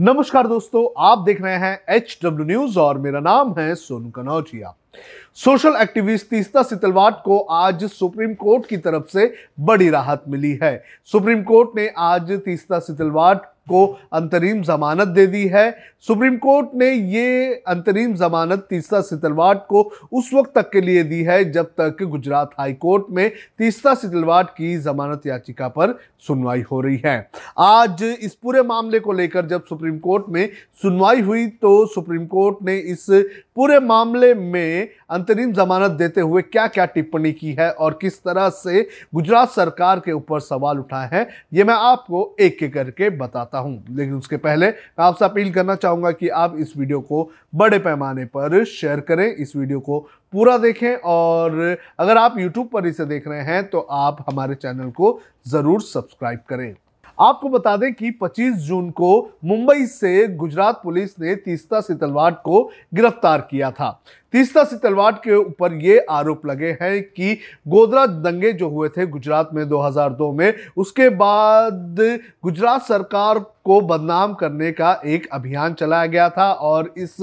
नमस्कार 0.00 0.46
दोस्तों, 0.46 0.86
आप 0.98 1.18
देख 1.18 1.40
रहे 1.42 1.56
हैं 1.56 1.82
एच 1.88 2.18
डब्ल्यू 2.24 2.46
न्यूज़ 2.46 2.78
और 2.78 2.98
मेरा 2.98 3.20
नाम 3.20 3.52
है 3.58 3.74
सोनू 3.74 4.10
कनौजिया। 4.10 4.72
सोशल 5.34 5.76
एक्टिविस्ट 5.80 6.26
तीस्ता 6.26 6.62
सितलवाट 6.62 7.20
को 7.24 7.38
आज 7.38 7.84
सुप्रीम 7.84 8.32
कोर्ट 8.34 8.66
की 8.66 8.76
तरफ़ 8.76 9.10
से 9.12 9.32
बड़ी 9.60 9.90
राहत 9.90 10.22
मिली 10.28 10.58
है। 10.62 10.72
सुप्रीम 11.04 11.42
कोर्ट 11.42 11.76
ने 11.76 11.88
आज 11.98 12.32
तीस्ता 12.44 12.78
सितलवाट 12.78 13.42
को 13.70 13.86
अंतरिम 14.12 14.62
जमानत 14.62 15.08
दे 15.08 15.26
दी 15.26 15.46
है। 15.46 15.70
सुप्रीम 16.06 16.36
कोर्ट 16.38 16.68
ने 16.74 16.90
ये 16.90 17.54
अंतरिम 17.68 18.14
जमानत 18.16 18.66
तीसरा 18.70 19.00
सितलवाट 19.02 19.66
को 19.68 19.82
उस 20.12 20.30
वक्त 20.34 20.52
तक 20.54 20.70
के 20.72 20.80
लिए 20.80 21.02
दी 21.04 21.22
है 21.22 21.42
जब 21.52 21.66
तक 21.80 22.02
गुजरात 22.02 22.50
हाई 22.58 22.72
कोर्ट 22.76 23.06
में 23.10 23.30
तीसरा 23.58 23.94
सितलवाट 23.94 24.50
की 24.50 24.76
जमानत 24.78 25.26
याचिका 25.26 25.68
पर 25.68 25.98
सुनवाई 26.26 26.62
हो 26.62 26.80
रही 26.80 27.00
है। 27.04 27.18
आज 27.58 28.02
इस 28.02 28.34
पूरे 28.34 28.62
मामले 28.62 29.00
को 29.00 29.12
लेकर 29.12 29.46
जब 29.46 29.64
सुप्रीम 29.64 29.98
कोर्ट 29.98 30.24
में 30.28 30.48
सुनवाई 30.82 31.20
हुई 31.20 31.46
तो 31.46 31.86
सुप्रीम 31.86 32.26
कोर्ट 32.26 32.56
ने 32.62 32.76
इस 32.76 33.06
पूरे 33.60 33.78
मामले 33.78 34.32
में 34.34 34.88
अंतरिम 35.10 35.52
जमानत 35.52 35.90
देते 35.92 36.20
हुए 36.20 36.42
क्या 36.42 36.66
क्या 36.68 36.84
टिप्पणी 36.86 37.32
की 37.32 37.52
है 37.58 37.70
और 37.72 37.98
किस 38.02 38.18
तरह 38.18 38.48
से 38.50 38.82
गुजरात 39.14 39.50
सरकार 39.50 40.00
के 40.00 40.12
ऊपर 40.12 40.40
सवाल 40.40 40.78
उठाए 40.78 41.08
हैं, 41.12 41.26
ये 41.52 41.64
मैं 41.64 41.74
आपको 41.74 42.24
एक 42.40 42.62
एक 42.62 42.72
करके 42.74 43.10
बताता 43.12 43.58
हूँ। 43.58 43.84
लेकिन 43.90 44.14
उसके 44.14 44.36
पहले 44.38 44.66
मैं 44.66 45.04
आपसे 45.04 45.24
अपील 45.24 45.52
करना 45.52 45.74
चाहूँगा 45.76 46.10
कि 46.12 46.28
आप 46.30 46.56
इस 46.58 46.76
वीडियो 46.76 47.00
को 47.02 47.30
बड़े 47.54 47.78
पैमाने 47.78 48.24
पर 48.26 48.64
शेयर 48.66 49.00
करें, 49.02 49.26
इस 49.26 49.56
वीडियो 49.56 49.80
को 49.80 50.00
पूरा 50.32 50.58
देखें 50.58 50.94
और 50.94 51.76
अगर 51.98 52.16
आप 52.18 52.38
यूट्यूब 52.38 52.68
पर 52.68 52.86
इसे 52.86 53.04
देख 53.06 53.28
रहे 53.28 53.42
हैं 53.44 53.64
तो 53.70 53.80
आप 53.80 54.24
हमारे 54.28 54.54
चैनल 54.56 54.90
को 54.92 55.18
ज़रूर 55.48 55.82
सब्सक्राइब 55.82 56.40
करें। 56.48 56.74
आपको 57.20 57.48
बता 57.48 57.76
दें 57.76 57.92
कि 57.94 58.10
25 58.22 58.54
जून 58.58 58.90
को 58.90 59.38
मुंबई 59.44 59.86
से 59.86 60.26
गुजरात 60.28 60.80
पुलिस 60.84 61.18
ने 61.20 61.34
तीस्ता 61.34 61.80
सितलवाट 61.80 62.40
को 62.42 62.62
गिरफ़्तार 62.94 63.40
किया 63.50 63.70
था। 63.70 64.00
तीस्ता 64.32 64.62
सितलवाट 64.64 65.18
के 65.22 65.34
ऊपर 65.34 65.72
ये 65.74 65.98
आरोप 66.10 66.46
लगे 66.46 66.70
हैं 66.82 67.02
कि 67.02 67.38
गोदरा 67.68 68.04
दंगे 68.06 68.52
जो 68.52 68.68
हुए 68.68 68.88
थे 68.88 69.06
गुजरात 69.06 69.50
में 69.54 69.68
2002 69.68 70.32
में, 70.32 70.52
उसके 70.76 71.08
बाद 71.08 71.96
गुजरात 72.44 72.82
सरकार 72.82 73.38
को 73.38 73.80
बदनाम 73.80 74.34
करने 74.34 74.70
का 74.72 74.92
एक 75.04 75.28
अभियान 75.32 75.74
चलाया 75.74 76.06
गया 76.06 76.28
था 76.28 76.52
और 76.52 76.92
इस 76.98 77.16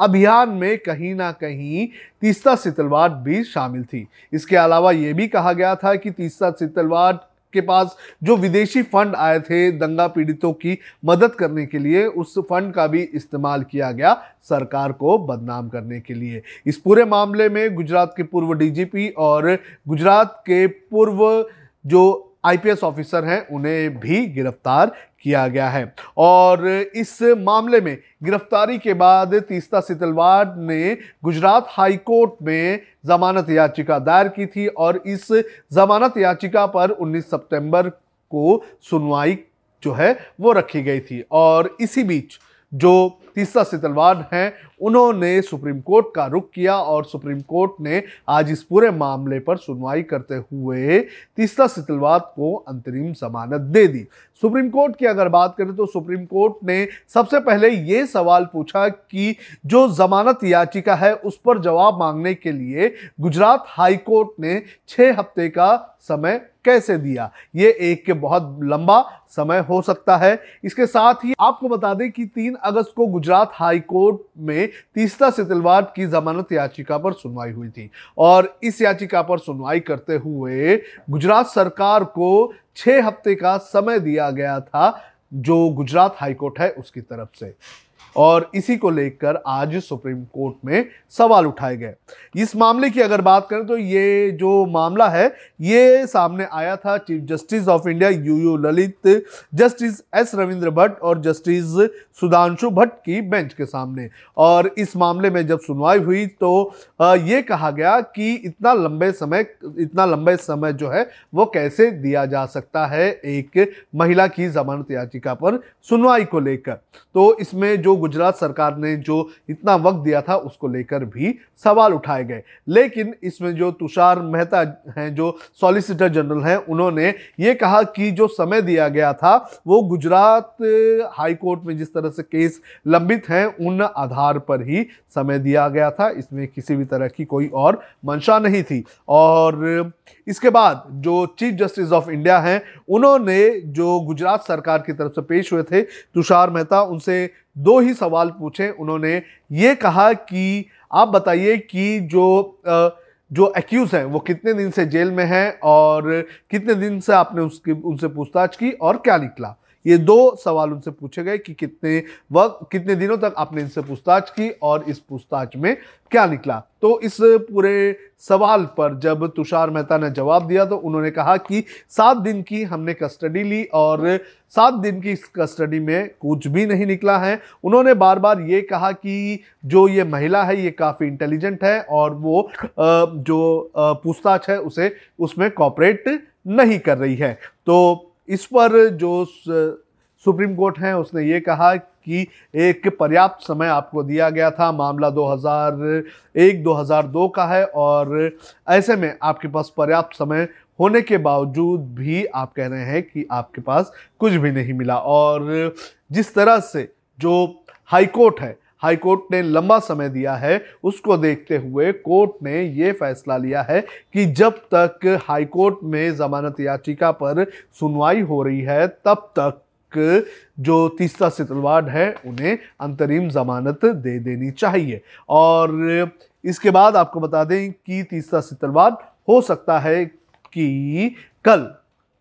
अभियान 0.00 0.48
में 0.48 0.78
कहीं 0.78 1.14
ना 1.14 1.32
कहीं 1.32 1.88
तीस्ता 2.20 2.54
सितलवाट 2.56 3.10
भी 3.10 3.42
शामिल 3.44 3.84
थी। 3.84 4.06
इसके 4.32 4.56
अलावा 4.56 4.92
ये 4.92 5.12
भी 5.12 5.28
कहा 5.28 5.52
गया 5.52 5.74
था 5.74 5.94
कि 5.94 6.10
तीस्ता 6.10 6.50
सितलवाट 6.50 7.20
के 7.52 7.60
पास 7.60 7.96
जो 8.22 8.36
विदेशी 8.36 8.82
फंड 8.82 9.14
आए 9.14 9.38
थे 9.40 9.70
दंगा 9.72 10.06
पीड़ितों 10.06 10.52
की 10.52 10.78
मदद 11.04 11.34
करने 11.34 11.66
के 11.66 11.78
लिए, 11.78 12.04
उस 12.04 12.38
फंड 12.40 12.72
का 12.74 12.86
भी 12.86 13.02
इस्तेमाल 13.04 13.62
किया 13.62 13.90
गया 13.92 14.14
सरकार 14.42 14.92
को 14.92 15.18
बदनाम 15.18 15.68
करने 15.68 16.00
के 16.00 16.14
लिए। 16.14 16.42
इस 16.66 16.76
पूरे 16.76 17.04
मामले 17.04 17.48
में 17.48 17.74
गुजरात 17.74 18.14
के 18.16 18.22
पूर्व 18.22 18.52
डीजीपी 18.54 19.08
और 19.08 19.56
गुजरात 19.88 20.42
के 20.46 20.66
पूर्व 20.66 21.48
जो 21.84 22.29
आईपीएस 22.44 22.84
ऑफिसर 22.84 23.24
हैं, 23.24 23.48
उन्हें 23.48 23.98
भी 23.98 24.26
गिरफ़्तार 24.26 24.92
किया 25.22 25.48
गया 25.48 25.68
है। 25.68 25.94
और 26.16 26.68
इस 26.68 27.18
मामले 27.22 27.80
में 27.80 27.98
गिरफ्तारी 28.22 28.78
के 28.78 28.94
बाद 28.94 29.34
तीस्ता 29.34 29.80
सितलवाड 29.80 30.54
ने 30.58 30.96
गुजरात 31.24 31.66
हाई 31.68 31.96
कोर्ट 31.96 32.32
में 32.42 32.80
जमानत 33.06 33.50
याचिका 33.50 33.98
दायर 33.98 34.28
की 34.28 34.46
थी 34.46 34.66
और 34.66 35.02
इस 35.06 35.32
जमानत 35.72 36.16
याचिका 36.18 36.66
पर 36.66 36.90
19 36.90 37.24
सितंबर 37.24 37.88
को 38.32 38.64
सुनवाई 38.82 39.38
जो 39.82 39.92
है, 39.92 40.18
वो 40.40 40.52
रखी 40.52 40.82
गई 40.82 41.00
थी। 41.00 41.24
और 41.32 41.76
इसी 41.80 42.02
बीच 42.02 42.38
जो 42.72 43.18
तीसरा 43.34 43.62
सितलवाड 43.62 44.24
हैं, 44.32 44.52
उन्होंने 44.80 45.40
सुप्रीम 45.42 45.80
कोर्ट 45.80 46.06
का 46.14 46.26
रुख 46.26 46.48
किया 46.54 46.76
और 46.76 47.04
सुप्रीम 47.04 47.40
कोर्ट 47.40 47.72
ने 47.80 48.02
आज 48.28 48.50
इस 48.50 48.62
पूरे 48.62 48.90
मामले 48.90 49.38
पर 49.38 49.56
सुनवाई 49.56 50.02
करते 50.02 50.34
हुए 50.34 50.98
तीसरा 51.36 51.66
सितलवाद 51.66 52.20
को 52.36 52.54
अंतरिम 52.54 53.12
जमानत 53.12 53.60
दे 53.60 53.86
दी। 53.86 54.06
सुप्रीम 54.42 54.68
कोर्ट 54.70 54.96
की 54.96 55.06
अगर 55.06 55.28
बात 55.28 55.54
करें 55.58 55.74
तो 55.76 55.86
सुप्रीम 55.86 56.24
कोर्ट 56.24 56.64
ने 56.64 56.86
सबसे 57.14 57.40
पहले 57.40 57.68
ये 57.68 58.06
सवाल 58.06 58.44
पूछा 58.52 58.88
कि 58.88 59.36
जो 59.66 59.86
जमानत 59.88 60.44
याचिका 60.44 60.94
है, 60.94 61.14
उस 61.14 61.40
पर 61.44 61.58
जवाब 61.58 61.98
मांगने 62.00 62.34
के 62.34 62.52
लिए 62.52 62.94
गुजरात 63.20 63.64
हाई 63.68 63.96
कोर्ट 63.96 64.40
ने 64.40 64.62
छः 64.88 65.18
हफ़्ते 65.18 65.48
का 65.48 65.96
समय 66.00 66.40
कैसे 66.64 66.96
दिया? 66.98 67.30
ये 67.54 67.70
एक 67.82 68.04
के 68.04 68.12
बहुत 68.14 68.58
लंबा 68.62 69.00
समय 69.28 69.58
हो 69.60 69.80
सकता 69.82 70.16
है। 70.16 70.38
इसके 70.64 70.86
साथ 70.86 71.24
ही 71.24 71.34
आपको 71.40 71.68
बता 71.68 71.92
दें 71.94 72.10
कि 72.12 72.24
तीन 72.26 72.54
अगस्त 72.54 72.92
को 72.96 73.06
गुजरात 73.06 73.50
हाई 73.54 73.80
कोर्ट 73.80 74.20
में 74.38 74.68
तीसरा 74.94 75.30
सितलवार 75.30 75.82
की 75.96 76.06
जमानत 76.06 76.52
याचिका 76.52 76.98
पर 76.98 77.12
सुनवाई 77.12 77.52
हुई 77.52 77.68
थी 77.68 77.90
और 78.18 78.58
इस 78.62 78.80
याचिका 78.82 79.22
पर 79.22 79.38
सुनवाई 79.38 79.80
करते 79.80 80.16
हुए 80.16 80.76
गुजरात 81.10 81.46
सरकार 81.46 82.04
को 82.06 82.52
छह 82.76 83.06
हफ़्ते 83.06 83.34
का 83.34 83.56
समय 83.58 83.98
दिया 84.00 84.30
गया 84.30 84.58
था, 84.60 85.02
जो 85.32 85.68
गुजरात 85.70 86.16
हाईकोर्ट 86.18 86.58
है 86.60 86.70
उसकी 86.70 87.00
तरफ़ 87.00 87.38
से। 87.40 87.54
और 88.16 88.50
इसी 88.54 88.76
को 88.76 88.90
लेकर 88.90 89.42
आज 89.46 89.76
सुप्रीम 89.82 90.22
कोर्ट 90.24 90.56
में 90.64 90.86
सवाल 91.10 91.46
उठाए 91.46 91.76
गए। 91.76 91.94
इस 92.36 92.54
मामले 92.56 92.90
की 92.90 93.00
अगर 93.00 93.20
बात 93.20 93.46
करें 93.50 93.66
तो 93.66 93.76
ये 93.76 94.30
जो 94.30 94.64
मामला 94.68 95.08
है, 95.08 95.26
ये 95.60 96.06
सामने 96.06 96.46
आया 96.52 96.76
था 96.76 96.96
chief 96.98 97.22
justice 97.26 97.68
of 97.68 97.88
India 97.88 98.08
U 98.10 98.36
U 98.36 98.56
Lalit, 98.58 99.26
justice 99.54 100.00
S 100.14 100.34
Ravindra 100.34 100.70
Bhat 100.70 101.00
और 101.00 101.20
जस्टिस 101.22 101.64
सुधांशु 102.20 102.70
भट्ट 102.70 102.92
की 103.04 103.20
बेंच 103.22 103.52
के 103.54 103.64
सामने। 103.66 104.08
और 104.36 104.70
इस 104.78 104.96
मामले 104.96 105.30
में 105.30 105.46
जब 105.46 105.60
सुनवाई 105.60 105.98
हुई 105.98 106.26
तो 106.26 106.74
ये 107.02 107.42
कहा 107.42 107.70
गया 107.70 108.00
कि 108.00 108.32
इतना 108.34 108.72
लंबे 108.74 109.10
समय, 109.12 109.46
इतना 109.78 110.06
लंबे 110.06 110.36
समय 110.36 110.72
जो 110.72 110.90
है 110.90 111.08
वो 111.34 111.44
कैसे 111.46 111.90
दिया 111.92 112.24
जा 112.26 112.44
सकता 112.46 112.86
है 112.86 113.10
एक 113.10 113.72
महिला 113.94 114.26
की 114.28 114.48
जमानत 114.48 114.90
याचिका 114.90 115.34
पर 115.34 115.60
सुनवाई 115.88 116.24
को 116.24 116.40
लेकर। 116.40 116.72
तो 117.14 117.36
इसमें 117.38 117.82
जो 117.82 117.96
गुजरात 118.00 118.36
सरकार 118.36 118.76
ने 118.76 118.96
जो 118.96 119.28
इतना 119.48 119.74
वक्त 119.76 119.98
दिया 119.98 120.20
था, 120.22 120.36
उसको 120.36 120.68
लेकर 120.68 121.04
भी 121.04 121.34
सवाल 121.64 121.94
उठाए 121.94 122.24
गए। 122.24 122.42
लेकिन 122.68 123.14
इसमें 123.22 123.54
जो 123.54 123.70
तुषार 123.72 124.20
मेहता 124.20 124.60
हैं, 124.98 125.14
जो 125.14 125.36
सॉलिसिटर 125.60 126.08
जनरल 126.08 126.42
हैं, 126.42 126.56
उन्होंने 126.56 127.14
ये 127.40 127.54
कहा 127.54 127.82
कि 127.82 128.10
जो 128.10 128.26
समय 128.26 128.62
दिया 128.62 128.88
गया 128.88 129.12
था, 129.12 129.36
वो 129.66 129.82
गुजरात 129.82 130.56
हाई 131.12 131.34
कोर्ट 131.34 131.60
में 131.64 131.76
जिस 131.78 131.94
तरह 131.94 132.10
से 132.10 132.22
केस 132.22 132.60
लंबित 132.86 133.28
हैं, 133.28 133.46
उन 133.66 133.82
आधार 133.82 134.38
पर 134.38 134.62
ही 134.62 134.86
समय 135.14 135.38
दिया 135.38 135.68
गया 135.68 135.90
था। 135.90 136.08
इसमें 136.10 136.46
किसी 136.48 136.76
भी 136.76 136.84
तरह 136.84 137.08
की 137.08 137.24
कोई 137.24 137.50
और 137.54 137.80
मंशा 138.04 138.38
नहीं 138.38 138.62
थी। 138.62 138.84
और 139.08 139.92
इसके 140.26 140.50
बाद 140.50 140.84
जो 140.90 141.26
चीफ 141.38 141.54
जस्टिस 141.54 141.92
ऑफ़ 141.92 142.10
इंडिया 142.10 142.38
हैं, 142.38 142.62
उन्होंने 142.88 143.60
जो 143.60 144.00
गुजरात 144.00 144.42
सरकार 144.42 144.78
की 144.78 144.92
तरफ़ 144.92 145.12
से 145.12 145.22
पेश 145.22 145.52
हुए 145.52 145.62
थे, 145.62 145.82
तुषार 145.82 146.50
मेहता, 146.50 146.82
उनसे 146.82 147.30
दो 147.58 147.80
ही 147.80 147.94
सवाल 147.94 148.30
पूछे 148.30 148.70
उन्होंने। 148.70 149.22
ये 149.52 149.74
कहा 149.74 150.12
कि, 150.12 150.66
आप 150.92 151.08
बताइए 151.08 151.56
कि 151.58 152.00
जो 152.00 152.60
जो 153.30 153.52
एक्यूज 153.58 153.94
हैं, 153.94 154.04
वो 154.04 154.18
कितने 154.18 154.54
दिन 154.54 154.70
से 154.70 154.86
जेल 154.86 155.10
में 155.10 155.24
हैं 155.24 155.60
और 155.60 156.26
कितने 156.50 156.74
दिन 156.74 157.00
से 157.00 157.12
आपने 157.12 157.42
उसकी, 157.42 157.72
उनसे 157.72 158.08
पूछताछ 158.08 158.56
की 158.56 158.70
और 158.70 158.96
क्या 158.96 159.16
निकला? 159.16 159.56
ये 159.86 159.96
दो 159.98 160.34
सवाल 160.36 160.72
उनसे 160.72 160.90
पूछे 160.90 161.22
गए 161.24 161.38
कि 161.38 161.54
कितने 161.54 162.02
वक्त, 162.32 162.66
कितने 162.72 162.94
दिनों 162.94 163.16
तक 163.18 163.34
आपने 163.38 163.62
इनसे 163.62 163.82
पूछताछ 163.82 164.30
की 164.30 164.48
और 164.62 164.84
इस 164.88 164.98
पूछताछ 164.98 165.56
में 165.56 165.76
क्या 166.10 166.26
निकला? 166.26 166.58
तो 166.82 166.98
इस 167.00 167.16
पूरे 167.20 167.96
सवाल 168.18 168.64
पर 168.78 168.98
जब 168.98 169.26
तुषार 169.26 169.70
मेहता 169.70 169.98
ने 169.98 170.10
जवाब 170.10 170.46
दिया 170.46 170.64
तो 170.64 170.76
उन्होंने 170.76 171.10
कहा 171.10 171.36
कि 171.36 171.64
सात 171.90 172.16
दिन 172.16 172.42
की 172.42 172.62
हमने 172.62 172.94
कस्टडी 172.94 173.42
ली 173.42 173.62
और 173.64 174.18
सात 174.52 174.74
दिन 174.74 175.00
की 175.00 175.12
इस 175.12 175.24
कस्टडी 175.36 175.80
में 175.80 176.10
कुछ 176.20 176.46
भी 176.46 176.66
नहीं 176.66 176.86
निकला 176.86 177.18
है। 177.18 177.40
उन्होंने 177.64 177.94
बार 177.94 178.18
बार 178.18 178.40
ये 178.42 178.60
कहा 178.62 178.92
कि 178.92 179.40
जो 179.64 179.86
ये 179.88 180.04
महिला 180.04 180.42
है, 180.42 180.60
ये 180.62 180.70
काफ़ी 180.70 181.06
इंटेलिजेंट 181.06 181.64
है 181.64 181.80
और 181.82 182.14
वो 182.14 182.50
जो 182.78 183.72
पूछताछ 183.76 184.50
है, 184.50 184.58
उसे 184.58 184.94
उसमें 185.18 185.50
कॉपरेट 185.50 186.04
नहीं 186.48 186.78
कर 186.78 186.98
रही 186.98 187.14
है। 187.14 187.32
तो 187.66 188.06
इस 188.30 188.46
पर 188.46 188.88
जो 188.88 189.24
सुप्रीम 189.24 190.56
कोर्ट 190.56 190.78
है, 190.78 190.98
उसने 190.98 191.22
ये 191.22 191.40
कहा 191.40 191.76
कि 191.76 192.26
एक 192.54 192.96
पर्याप्त 192.98 193.44
समय 193.44 193.66
आपको 193.66 194.02
दिया 194.02 194.30
गया 194.30 194.50
था। 194.50 194.72
मामला 194.72 195.10
2001-2002 195.10 197.28
का 197.28 197.46
है 197.46 197.64
और 197.64 198.36
ऐसे 198.68 198.96
में 198.96 199.18
आपके 199.22 199.48
पास 199.48 199.72
पर्याप्त 199.76 200.16
समय 200.16 200.48
होने 200.80 201.00
के 201.00 201.18
बावजूद 201.18 201.94
भी 201.94 202.24
आप 202.24 202.52
कह 202.52 202.66
रहे 202.66 202.84
हैं 202.84 203.02
कि 203.02 203.26
आपके 203.32 203.60
पास 203.60 203.92
कुछ 204.20 204.32
भी 204.32 204.52
नहीं 204.52 204.72
मिला। 204.72 204.96
और 204.96 205.74
जिस 206.12 206.34
तरह 206.34 206.60
से 206.60 206.92
जो 207.18 207.64
हाई 207.86 208.06
कोर्ट 208.06 208.40
है 208.40 208.58
हाई 208.82 208.96
कोर्ट 208.96 209.20
ने 209.30 209.42
लंबा 209.42 209.78
समय 209.78 210.08
दिया 210.08 210.34
है। 210.34 210.62
उसको 210.84 211.16
देखते 211.16 211.56
हुए 211.56 211.92
कोर्ट 211.92 212.42
ने 212.42 212.62
ये 212.62 212.92
फैसला 212.92 213.36
लिया 213.36 213.62
है 213.62 213.80
कि 214.14 214.24
जब 214.26 214.58
तक 214.74 215.18
हाई 215.22 215.44
कोर्ट 215.44 215.78
में 215.84 216.16
जमानत 216.16 216.60
याचिका 216.60 217.10
पर 217.12 217.44
सुनवाई 217.72 218.20
हो 218.20 218.42
रही 218.42 218.60
है, 218.60 218.86
तब 218.88 219.32
तक 219.38 219.62
जो 220.60 220.88
तीसरा 220.88 221.28
सितलवाड 221.28 221.88
है, 221.88 222.14
उन्हें 222.26 222.58
अंतरिम 222.80 223.28
जमानत 223.28 223.84
दे 223.84 224.18
देनी 224.18 224.50
चाहिए। 224.50 225.00
और 225.28 226.10
इसके 226.44 226.70
बाद 226.70 226.96
आपको 226.96 227.20
बता 227.20 227.44
दें 227.44 227.72
कि 227.72 228.02
तीसरा 228.02 228.40
सितलवाड 228.40 228.94
हो 229.28 229.40
सकता 229.40 229.78
है 229.78 230.04
कि 230.04 231.14
कल 231.44 231.68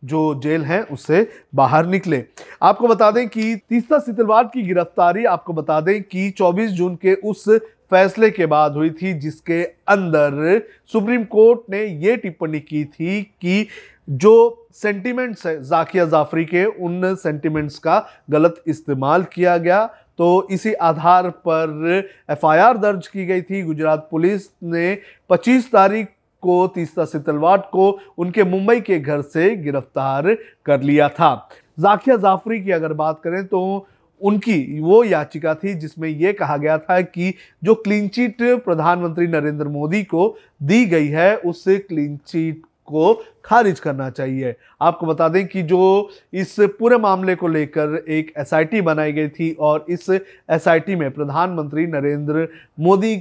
जो 0.06 0.42
जेल 0.44 0.64
है, 0.64 0.84
उससे 0.84 1.28
बाहर 1.56 1.86
निकले। 1.86 2.24
आपको 2.62 2.88
बता 2.88 3.12
दें 3.12 3.28
कि 3.30 3.56
तीसरा 3.70 4.00
सितलवाड 4.00 4.48
की 4.48 4.62
गिरफ्तारी 4.62 5.26
आपको 5.26 5.54
बता 5.54 5.82
दें 5.82 6.04
कि 6.04 6.30
24 6.32 6.72
जून 6.72 6.96
के 6.96 7.14
उस 7.14 7.50
फैसले 7.90 8.30
के 8.30 8.46
बाद 8.46 8.74
हुई 8.74 8.90
थी, 8.90 9.14
जिसके 9.14 9.64
अंदर 9.64 10.62
सुप्रीम 10.92 11.24
कोर्ट 11.24 11.60
ने 11.70 11.84
यह 11.84 12.16
टिप्पणी 12.16 12.60
की 12.60 12.86
थी 12.86 13.22
कि 13.22 13.68
जो 14.10 14.68
सेंटिमेंट्स 14.74 15.48
है, 15.48 15.64
जाकिया 15.64 16.06
जाफरी 16.06 16.46
के, 16.46 16.66
उन 16.66 17.16
सेंटिमेंट्स 17.16 17.80
का 17.80 18.06
गलत 18.30 18.64
इस्तेमाल 18.68 19.24
किया 19.24 19.58
गया। 19.58 19.86
तो 20.18 20.48
इसी 20.52 20.74
आधार 20.74 21.30
पर 21.30 22.10
एफआईआर 22.32 22.78
दर्ज 22.78 23.08
की 23.08 23.26
गई 23.26 23.42
थी। 23.42 23.62
गुजरात 23.64 24.08
पुलिस 24.12 24.50
ने 24.64 24.98
25 25.30 25.72
तारीख 25.72 26.08
को, 26.42 26.68
तीसरा 26.68 27.06
सितलवाट 27.06 27.66
को 27.72 27.90
उनके 28.18 28.44
मुंबई 28.46 28.80
के 28.82 29.00
घर 29.00 29.22
से 29.24 29.56
गिरफ़्तार 29.56 30.34
कर 30.66 30.82
लिया 30.82 31.10
था। 31.10 31.50
जाकिया 31.80 32.16
जाफरी 32.18 32.62
की 32.64 32.72
अगर 32.72 32.94
बात 32.96 33.22
करें 33.24 33.46
तो 33.48 33.88
उनकी 34.22 34.80
वो 34.80 35.04
याचिका 35.04 35.54
थी 35.56 35.74
जिसमें 35.74 36.08
यह 36.10 36.32
कहा 36.32 36.56
गया 36.58 36.78
था 36.78 37.00
कि 37.02 37.34
जो 37.64 37.76
क्लीन 37.76 38.08
चिट 38.08 38.42
प्रधानमंत्री 38.66 39.28
नरेंद्र 39.28 39.68
मोदी 39.68 40.04
को 40.04 40.36
दी 40.64 40.86
गई 40.86 41.08
है, 41.08 41.36
उस 41.36 41.64
क्लीन 41.68 42.18
चिट 42.28 42.62
को 42.88 43.14
खारिज 43.46 43.80
करना 43.80 44.10
चाहिए। 44.10 44.56
आपको 44.82 45.06
बता 45.06 45.28
दें 45.30 45.46
कि 45.48 45.62
जो 45.64 46.10
इस 46.34 46.56
पूरे 46.80 46.98
मामले 46.98 47.36
को 47.36 47.48
लेकर 47.48 48.04
एक 48.10 48.34
एसआईटी 48.38 48.82
बनाई 48.82 49.12
गई 49.12 49.28
थी 49.30 49.52
और 49.60 49.86
इस 49.90 50.10
एसआईटी 50.10 50.96
में 50.96 51.10
प्रधानमंत्री 51.12 51.86
नरेंद्र 51.88 52.48
मोदी 52.80 53.16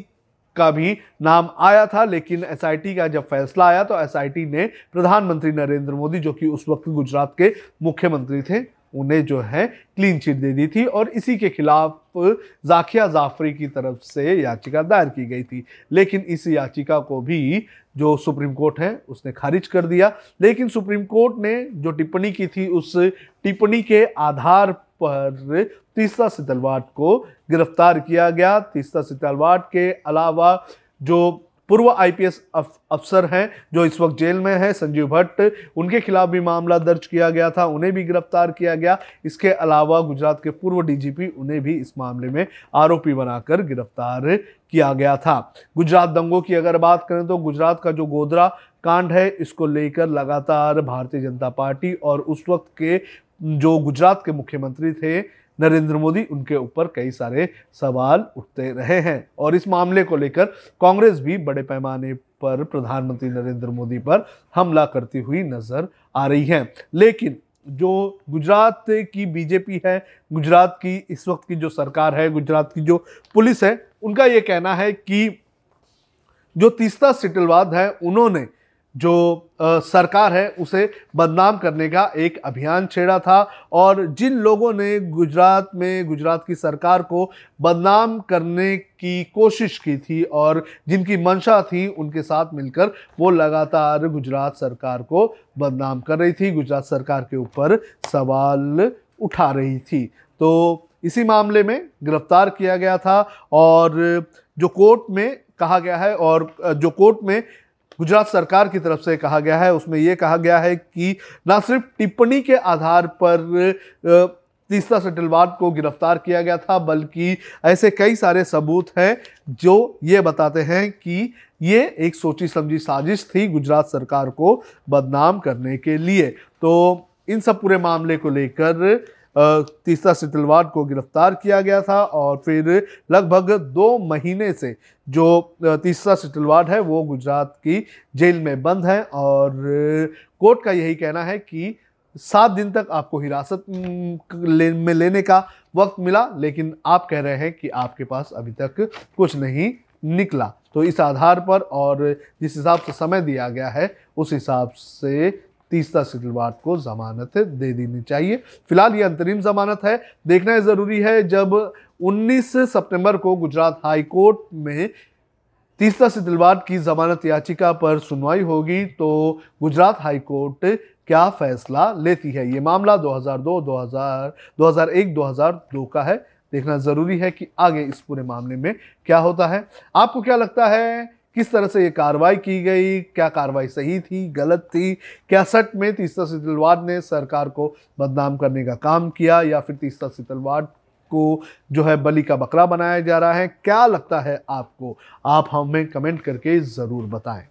का 0.59 0.71
भी 0.71 0.97
नाम 1.23 1.51
आया 1.59 1.87
था, 1.87 2.05
लेकिन 2.05 2.45
एसआईटी 2.45 2.95
का 2.95 3.09
जब 3.09 3.29
फैसला 3.29 3.67
आया 3.67 3.85
तो 3.85 4.01
एसआईटी 4.01 4.47
ने 4.47 4.67
प्रधानमंत्री 4.93 5.53
नरेंद्र 5.53 5.93
मोदी, 5.93 6.19
जो 6.19 6.33
कि 6.33 6.47
उस 6.47 6.65
वक्त 6.69 6.89
गुजरात 6.89 7.35
के 7.39 7.55
मुख्यमंत्री 7.83 8.43
थे, 8.43 8.65
उन्हें 8.95 9.25
जो 9.27 9.41
है 9.41 9.67
क्लीन 9.67 10.19
चिट 10.19 10.37
दे 10.37 10.53
दी 10.53 10.67
थी 10.67 10.85
और 10.87 11.09
इसी 11.09 11.37
के 11.37 11.49
खिलाफ 11.49 12.01
जाकिया 12.67 13.07
जाफरी 13.07 13.53
की 13.55 13.67
तरफ़ 13.67 13.97
से 14.03 14.33
याचिका 14.35 14.83
दायर 14.83 15.09
की 15.09 15.27
गई 15.27 15.43
थी। 15.43 15.65
लेकिन 15.93 16.21
इस 16.29 16.47
याचिका 16.47 16.99
को 17.01 17.21
भी 17.21 17.65
जो 17.97 18.17
सुप्रीम 18.17 18.55
कोर्ट 18.55 18.81
है, 18.81 19.03
उसने 19.09 19.33
खारिज 19.33 19.67
कर 19.67 19.87
दिया। 19.87 20.13
लेकिन 20.41 20.69
सुप्रीम 20.69 21.05
कोर्ट 21.05 21.37
ने 21.39 21.63
जो 21.75 21.91
टिप्पणी 21.91 22.33
की 22.33 22.47
थी, 22.47 22.67
उस 22.69 22.97
टिप्पणी 22.97 23.83
के 23.83 24.05
आधार 24.19 24.75
पर 25.01 25.65
तीसरा 25.97 26.29
सितलवाट 26.29 26.87
को 26.95 27.19
गिरफ़्तार 27.51 27.99
किया 28.01 28.31
गया। 28.31 28.59
तीसरा 28.63 29.03
सितलवाट 29.03 29.69
के 29.73 29.91
अलावा 29.93 30.67
जो 31.03 31.45
पूर्व 31.69 31.89
आईपीएस 31.91 32.41
अफसर 32.57 33.25
हैं, 33.25 33.51
जो 33.75 33.85
इस 33.85 34.01
वक्त 34.01 34.17
जेल 34.19 34.37
में 34.37 34.55
हैं, 34.55 34.73
संजीव 34.73 35.07
भट्ट, 35.07 35.41
उनके 35.77 36.01
खिलाफ 36.01 36.29
भी 36.29 36.41
मामला 36.41 36.79
दर्ज 36.79 37.07
किया 37.07 37.29
गया 37.31 37.51
था, 37.51 37.65
उन्हें 37.67 37.93
भी 37.93 38.05
गिरफ़्तार 38.05 38.51
किया 38.51 38.75
गया। 38.75 38.97
इसके 39.25 39.51
अलावा 39.51 40.01
गुजरात 40.01 40.41
के 40.45 40.51
पूर्व 40.51 40.81
डीजीपी, 40.83 41.27
उन्हें 41.29 41.61
भी 41.61 41.75
इस 41.75 41.93
मामले 41.99 42.29
में 42.29 42.47
आरोपी 42.75 43.15
बनाकर 43.15 43.63
गिरफ़्तार 43.65 44.37
किया 44.73 44.93
गया 44.93 45.17
था। 45.17 45.53
गुजरात 45.77 46.09
दंगों 46.09 46.41
की 46.41 46.55
अगर 46.55 46.79
बात 46.79 47.07
करें 47.09 47.27
तो 47.27 47.39
गुजरात 47.39 47.81
का 47.81 47.93
जो 47.93 48.07
गोदरा 48.07 48.49
कांड 48.85 49.13
है, 49.13 49.29
इसको 49.31 49.67
लेकर 49.67 50.07
लगातार 50.09 50.81
भारतीय 50.81 51.21
जनता 51.21 51.49
पार्टी 51.51 51.93
और 51.95 52.21
उस 52.21 52.45
वक्त 52.49 52.67
के 52.79 52.97
जो 53.43 53.79
गुजरात 53.79 54.23
के 54.27 54.33
मुख्यमंत्री 54.33 54.93
थे, 54.93 55.21
नरेंद्र 55.61 55.97
मोदी, 55.97 56.25
उनके 56.25 56.57
ऊपर 56.57 56.87
कई 56.87 57.11
सारे 57.11 57.49
सवाल 57.73 58.25
उठते 58.37 58.71
रहे 58.73 59.01
हैं। 59.01 59.31
और 59.39 59.55
इस 59.55 59.69
मामले 59.69 60.05
को 60.05 60.17
लेकर 60.17 60.45
कांग्रेस 60.81 61.21
भी 61.21 61.39
बड़े 61.39 61.63
पैमाने 61.63 62.15
पर 62.15 62.65
प्रधानमंत्री 62.65 63.29
नरेंद्र 63.29 63.69
मोदी 63.69 63.99
पर 63.99 64.27
हमला 64.55 64.85
करती 64.87 65.19
हुई 65.19 65.43
नज़र 65.43 65.89
आ 66.17 66.27
रही 66.27 66.45
है। 66.45 66.75
लेकिन 66.95 67.37
जो 67.69 68.19
गुजरात 68.31 68.85
की 68.91 69.27
बीजेपी 69.27 69.83
है, 69.87 70.07
गुजरात 70.33 70.79
की 70.83 71.07
इस 71.11 71.29
वक्त 71.29 71.49
की 71.49 71.57
जो 71.57 71.69
सरकार 71.69 72.15
है, 72.15 72.31
गुजरात 72.31 72.73
की 72.73 72.81
जो 72.81 73.05
पुलिस 73.35 73.65
है, 73.65 73.87
उनका 74.03 74.25
ये 74.25 74.41
कहना 74.41 74.75
है 74.75 74.93
कि 74.93 75.43
जो 76.57 76.71
तीसरा 76.71 77.13
सिटलवाद 77.13 77.75
है, 77.75 77.91
उन्होंने 77.91 78.47
जो 78.99 79.15
आ, 79.63 79.79
सरकार 79.79 80.33
है 80.33 80.49
उसे 80.61 80.91
बदनाम 81.17 81.57
करने 81.59 81.89
का 81.89 82.05
एक 82.17 82.41
अभियान 82.45 82.87
छेड़ा 82.87 83.19
था 83.19 83.41
और 83.73 84.07
जिन 84.19 84.39
लोगों 84.39 84.73
ने 84.73 84.99
गुजरात 85.01 85.71
में 85.75 86.07
गुजरात 86.07 86.45
की 86.47 86.55
सरकार 86.55 87.03
को 87.03 87.31
बदनाम 87.61 88.19
करने 88.21 88.77
की 88.77 89.25
कोशिश 89.25 89.79
की 89.79 89.97
थी 89.99 90.23
और 90.23 90.65
जिनकी 90.89 91.17
मंशा 91.17 91.61
थी 91.63 91.87
उनके 91.89 92.23
साथ 92.23 92.55
मिलकर 92.55 92.93
वो 93.21 93.31
लगातार 93.31 94.09
गुजरात 94.09 94.57
सरकार 94.57 95.03
को 95.03 95.27
बदनाम 95.59 96.01
कर 96.01 96.19
रही 96.19 96.33
थी 96.33 96.51
गुजरात 96.51 96.85
सरकार 96.85 97.23
के 97.23 97.37
ऊपर 97.37 97.79
सवाल 98.13 98.91
उठा 99.21 99.51
रही 99.51 99.79
थी। 99.79 100.05
तो 100.41 100.89
इसी 101.05 101.25
मामले 101.25 101.63
में 101.63 101.89
गिरफ़्तार 102.05 102.51
किया 102.51 102.77
गया 102.77 102.97
था 102.99 103.21
और 103.53 103.93
जो 104.59 104.69
कोर्ट 104.69 105.03
में 105.11 105.41
कहा 105.59 105.79
गया 105.79 105.97
है 105.97 106.15
और 106.17 106.55
जो 106.63 106.91
कोर्ट 106.91 107.19
में 107.23 107.43
गुजरात 107.99 108.29
सरकार 108.29 108.69
की 108.69 108.79
तरफ़ 108.79 109.01
से 109.01 109.17
कहा 109.17 109.41
गया 109.41 109.59
है। 109.59 109.75
उसमें 109.75 109.99
यह 109.99 110.15
कहा 110.15 110.37
गया 110.37 110.59
है 110.59 110.75
कि 110.77 111.17
न 111.49 111.61
सिर्फ़ 111.61 111.85
टिप्पणी 111.99 112.41
के 112.43 112.55
आधार 112.55 113.07
पर 113.23 113.73
तीसरा 114.71 114.99
सेटलवाद 114.99 115.57
को 115.61 115.71
गिरफ़्तार 115.71 116.19
किया 116.19 116.41
गया 116.43 116.57
था, 116.57 116.79
बल्कि 116.79 117.37
ऐसे 117.65 117.91
कई 117.91 118.17
सारे 118.17 118.45
सबूत 118.45 118.91
हैं 118.99 119.17
जो 119.51 119.99
ये 120.05 120.21
बताते 120.21 120.63
हैं 120.63 120.91
कि 120.93 121.33
ये 121.63 121.83
एक 121.99 122.17
सोची 122.17 122.49
समझी 122.49 122.79
साजिश 122.79 123.29
थी 123.35 123.47
गुजरात 123.49 123.87
सरकार 123.87 124.31
को 124.31 124.63
बदनाम 124.91 125.39
करने 125.39 125.77
के 125.77 125.97
लिए। 125.99 126.27
तो 126.63 127.09
इन 127.29 127.41
सब 127.41 127.61
पूरे 127.61 127.79
मामले 127.79 128.17
को 128.17 128.31
लेकर 128.31 129.05
तीसरा 129.39 130.13
सितलवाड 130.13 130.71
को 130.71 130.85
गिरफ़्तार 130.85 131.35
किया 131.35 131.61
गया 131.61 131.81
था 131.83 132.03
और 132.03 132.37
फिर 132.45 132.87
लगभग 133.13 133.51
दो 133.75 133.99
महीने 133.99 134.53
से 134.53 134.75
जो 135.07 135.57
तीसरा 135.65 136.15
सितलवाड 136.15 136.71
है, 136.71 136.81
वो 136.81 137.03
गुजरात 137.03 137.55
की 137.57 137.85
जेल 138.17 138.41
में 138.41 138.63
बंद 138.63 138.87
है 138.87 139.03
और 139.05 139.53
कोर्ट 140.41 140.65
का 140.65 140.73
यही 140.73 140.95
कहना 140.95 141.25
है 141.25 141.39
कि 141.39 141.75
सात 142.17 142.51
दिन 142.51 142.71
तक 142.73 142.87
आपको 142.91 143.19
हिरासत 143.21 143.65
में 143.69 144.95
लेने 144.95 145.23
का 145.23 145.47
वक्त 145.77 146.01
मिला, 146.01 146.29
लेकिन 146.37 146.75
आप 146.87 147.07
कह 147.11 147.21
रहे 147.21 147.37
हैं 147.37 147.53
कि 147.53 147.69
आपके 147.69 148.05
पास 148.05 148.31
अभी 148.37 148.53
तक 148.53 148.89
कुछ 149.17 149.37
नहीं 149.37 149.73
निकला। 150.07 150.53
तो 150.75 150.83
इस 150.85 151.01
आधार 151.01 151.41
पर 151.41 151.61
और 151.61 152.03
जिस 152.43 152.57
हिसाब 152.57 152.81
से 152.81 152.93
समय 152.93 153.21
दिया 153.21 153.49
गया 153.49 153.69
है, 153.69 153.91
उस 154.17 154.33
हिसाब 154.33 154.71
से 154.71 155.29
तीसरा 155.71 156.03
सिलवार 156.03 156.51
को 156.65 156.77
जमानत 156.77 157.39
दे 157.39 157.73
देनी 157.73 158.03
चाहिए। 158.03 158.37
फ़िलहाल 158.37 158.95
ये 158.95 159.03
अंतरिम 159.03 159.41
जमानत 159.41 159.85
है। 159.85 160.01
देखना 160.27 160.59
ज़रूरी 160.59 161.01
है 161.01 161.23
जब 161.29 161.73
19 162.01 162.53
सितंबर 162.67 163.17
को 163.17 163.37
गुजरात 163.37 163.81
हाई 163.85 164.03
कोर्ट 164.03 164.39
में 164.55 164.91
तीसरा 165.81 166.09
सितलवाड 166.09 166.59
की 166.65 166.79
जमानत 166.79 167.25
याचिका 167.25 167.73
पर 167.73 167.99
सुनवाई 167.99 168.41
होगी 168.41 168.85
तो 168.85 169.41
गुजरात 169.63 170.01
हाई 170.01 170.19
कोर्ट 170.19 170.79
क्या 171.07 171.29
फैसला 171.31 171.93
लेती 171.93 172.33
है? 172.33 172.53
ये 172.53 172.61
मामला 172.61 172.97
2002, 172.97 173.61
2000, 173.61 174.33
2001, 174.59 175.15
2002 175.15 175.85
का 175.85 176.03
है। 176.03 176.17
देखना 176.53 176.79
ज़रूरी 176.79 177.19
है 177.19 177.31
कि 177.31 177.47
आगे 177.59 177.83
इस 177.83 178.01
पूरे 178.01 178.23
मामले 178.23 178.57
में 178.57 178.75
क्या 179.07 179.19
होता 179.19 179.47
है। 179.47 179.69
आपको 179.97 180.23
क्या 180.23 180.37
लगता 180.37 180.67
है? 180.67 181.18
किस 181.39 181.51
तरह 181.53 181.67
से 181.67 181.83
ये 181.83 181.91
कार्रवाई 181.91 182.37
की 182.37 182.63
गई, 182.63 183.01
क्या 183.01 183.29
कार्रवाई 183.29 183.69
सही 183.69 183.99
थी, 184.01 184.29
गलत 184.29 184.69
थी, 184.75 184.95
क्या 185.29 185.43
सट 185.45 185.75
में 185.77 185.95
तीसरा 185.95 186.25
सितलवाड 186.25 186.85
ने 186.87 187.01
सरकार 187.01 187.49
को 187.49 187.75
बदनाम 188.01 188.37
करने 188.37 188.65
का 188.65 188.75
काम 188.75 189.09
किया 189.11 189.41
या 189.43 189.61
फिर 189.61 189.77
तीसरा 189.77 190.09
सितलवाड 190.09 190.65
को 191.11 191.43
जो 191.73 191.85
है 191.85 191.97
बलि 191.97 192.23
का 192.23 192.37
बकरा 192.37 192.67
बनाया 192.67 193.01
जा 193.01 193.19
रहा 193.19 193.33
है, 193.33 193.49
क्या 193.65 193.87
लगता 193.87 194.21
है 194.21 194.43
आपको? 194.51 194.97
आप 195.27 195.49
हमें 195.53 195.87
कमेंट 195.87 196.21
करके 196.21 196.59
ज़रूर 196.61 197.05
बताएँ। 197.05 197.47